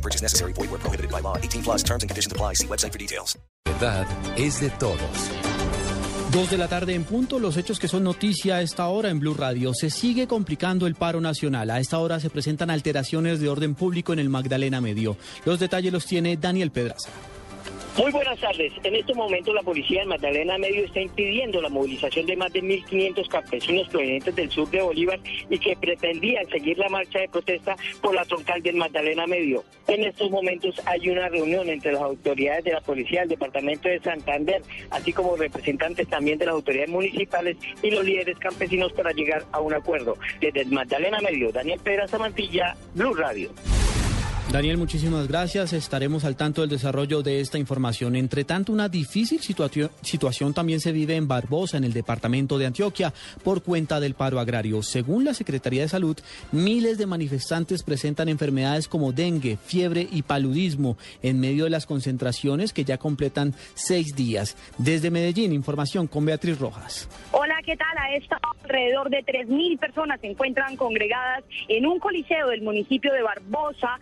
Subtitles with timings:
[0.00, 0.54] No purchase necessary.
[0.54, 1.36] Void where prohibited by law.
[1.36, 2.54] 18 plus terms and conditions apply.
[2.54, 3.36] See website for details.
[3.66, 4.06] verdad
[4.36, 5.30] es de todos.
[6.32, 9.18] Dos de la tarde en punto, los hechos que son noticia a esta hora en
[9.18, 9.74] Blue Radio.
[9.74, 11.70] Se sigue complicando el paro nacional.
[11.70, 15.16] A esta hora se presentan alteraciones de orden público en el Magdalena Medio.
[15.44, 17.10] Los detalles los tiene Daniel Pedraza.
[17.96, 18.72] Muy buenas tardes.
[18.84, 22.62] En este momento la policía de Magdalena Medio está impidiendo la movilización de más de
[22.62, 25.18] 1.500 campesinos provenientes del sur de Bolívar
[25.50, 29.64] y que pretendían seguir la marcha de protesta por la troncal del Magdalena Medio.
[29.88, 34.00] En estos momentos hay una reunión entre las autoridades de la policía del departamento de
[34.00, 39.44] Santander, así como representantes también de las autoridades municipales y los líderes campesinos para llegar
[39.50, 40.16] a un acuerdo.
[40.40, 43.50] Desde el Magdalena Medio, Daniel Pedra Mantilla, Blue Radio.
[44.52, 45.72] Daniel, muchísimas gracias.
[45.72, 48.16] Estaremos al tanto del desarrollo de esta información.
[48.16, 53.14] Entre tanto, una difícil situación, también se vive en Barbosa, en el departamento de Antioquia,
[53.44, 54.82] por cuenta del paro agrario.
[54.82, 56.18] Según la Secretaría de Salud,
[56.50, 62.72] miles de manifestantes presentan enfermedades como dengue, fiebre y paludismo en medio de las concentraciones
[62.72, 64.56] que ya completan seis días.
[64.78, 67.08] Desde Medellín, información con Beatriz Rojas.
[67.30, 67.96] Hola, ¿qué tal?
[67.98, 68.36] A esta
[68.70, 73.98] alrededor de 3.000 personas se encuentran congregadas en un coliseo del municipio de Barbosa,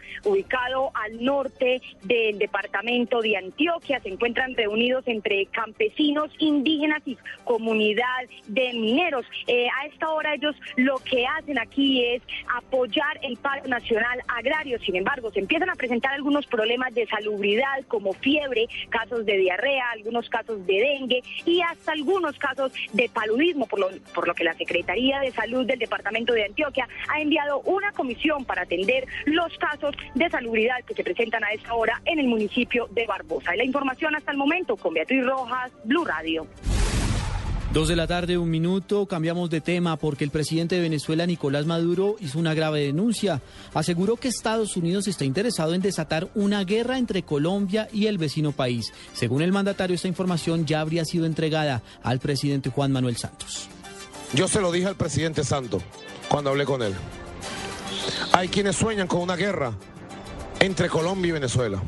[0.95, 4.01] al norte del departamento de Antioquia.
[4.01, 8.05] Se encuentran reunidos entre campesinos, indígenas y comunidad
[8.47, 9.27] de mineros.
[9.47, 12.23] Eh, a esta hora ellos lo que hacen aquí es
[12.55, 14.79] apoyar el paro nacional agrario.
[14.81, 19.91] Sin embargo, se empiezan a presentar algunos problemas de salubridad como fiebre, casos de diarrea,
[19.91, 24.45] algunos casos de dengue y hasta algunos casos de paludismo, por lo, por lo que
[24.45, 29.57] la Secretaría de Salud del Departamento de Antioquia ha enviado una comisión para atender los
[29.59, 33.55] casos de salubridad que se presentan a esta hora en el municipio de Barbosa.
[33.55, 36.47] Y la información hasta el momento con Beatriz Rojas, Blue Radio.
[37.73, 41.67] Dos de la tarde, un minuto, cambiamos de tema porque el presidente de Venezuela, Nicolás
[41.67, 43.43] Maduro, hizo una grave denuncia.
[43.75, 48.53] Aseguró que Estados Unidos está interesado en desatar una guerra entre Colombia y el vecino
[48.53, 48.95] país.
[49.13, 53.69] Según el mandatario, esta información ya habría sido entregada al presidente Juan Manuel Santos.
[54.33, 55.83] Yo se lo dije al presidente Santos
[56.29, 56.95] cuando hablé con él.
[58.33, 59.75] Hay quienes sueñan con una guerra
[60.61, 61.83] entre Colombia y Venezuela.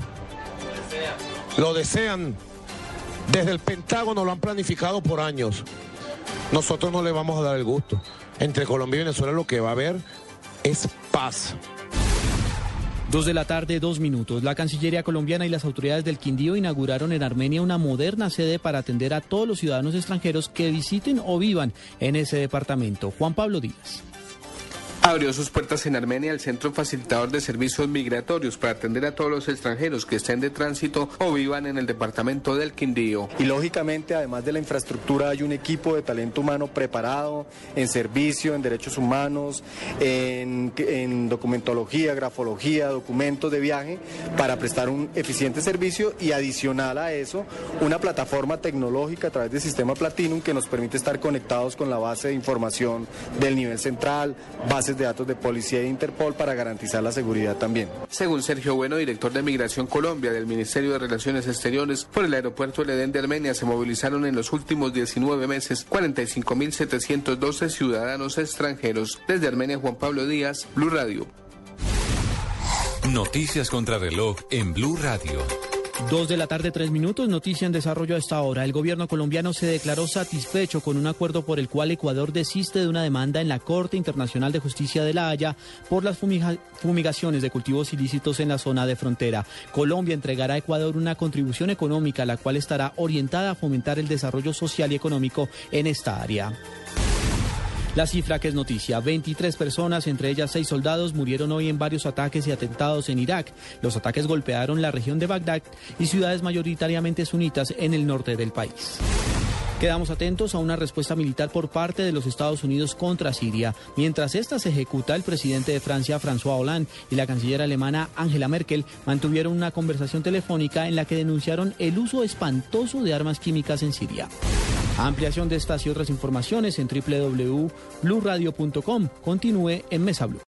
[1.57, 2.37] Lo desean.
[3.33, 5.65] Desde el Pentágono lo han planificado por años.
[6.53, 8.01] Nosotros no le vamos a dar el gusto.
[8.39, 9.97] Entre Colombia y Venezuela lo que va a haber
[10.65, 11.55] es paz.
[13.11, 14.45] Dos de la tarde, dos minutos.
[14.45, 18.79] La Cancillería colombiana y las autoridades del Quindío inauguraron en Armenia una moderna sede para
[18.79, 23.13] atender a todos los ciudadanos extranjeros que visiten o vivan en ese departamento.
[23.19, 24.05] Juan Pablo Díaz.
[25.11, 29.29] Abrió sus puertas en Armenia el Centro Facilitador de Servicios Migratorios para atender a todos
[29.29, 33.29] los extranjeros que estén de tránsito o vivan en el departamento del Quindío.
[33.41, 38.55] Y lógicamente, además de la infraestructura, hay un equipo de talento humano preparado en servicio,
[38.55, 39.65] en derechos humanos,
[39.99, 43.99] en, en documentología, grafología, documentos de viaje,
[44.37, 47.47] para prestar un eficiente servicio y adicional a eso,
[47.81, 51.99] una plataforma tecnológica a través del sistema Platinum que nos permite estar conectados con la
[51.99, 53.09] base de información
[53.41, 54.37] del nivel central,
[54.69, 57.89] base de datos de policía e Interpol para garantizar la seguridad también.
[58.09, 62.83] Según Sergio Bueno, director de Migración Colombia del Ministerio de Relaciones Exteriores, por el aeropuerto
[62.83, 69.21] El Edén de Armenia se movilizaron en los últimos 19 meses 45.712 ciudadanos extranjeros.
[69.27, 71.27] Desde Armenia, Juan Pablo Díaz, Blue Radio.
[73.09, 75.70] Noticias contra reloj en Blue Radio.
[76.09, 77.29] Dos de la tarde, tres minutos.
[77.29, 78.65] Noticia en desarrollo a esta hora.
[78.65, 82.89] El gobierno colombiano se declaró satisfecho con un acuerdo por el cual Ecuador desiste de
[82.89, 85.57] una demanda en la Corte Internacional de Justicia de La Haya
[85.89, 89.47] por las fumiga fumigaciones de cultivos ilícitos en la zona de frontera.
[89.73, 94.53] Colombia entregará a Ecuador una contribución económica, la cual estará orientada a fomentar el desarrollo
[94.53, 96.53] social y económico en esta área.
[97.97, 102.07] La cifra que es noticia, 23 personas, entre ellas 6 soldados, murieron hoy en varios
[102.07, 103.53] ataques y atentados en Irak.
[103.83, 105.63] Los ataques golpearon la región de Bagdad
[105.99, 108.99] y ciudades mayoritariamente sunitas en el norte del país.
[109.81, 113.75] Quedamos atentos a una respuesta militar por parte de los Estados Unidos contra Siria.
[113.97, 118.47] Mientras esta se ejecuta, el presidente de Francia, François Hollande, y la canciller alemana Angela
[118.47, 123.83] Merkel mantuvieron una conversación telefónica en la que denunciaron el uso espantoso de armas químicas
[123.83, 124.29] en Siria.
[125.07, 129.09] Ampliación de estas y otras informaciones en www.bluradio.com.
[129.25, 130.39] Continúe en Mesa Blue.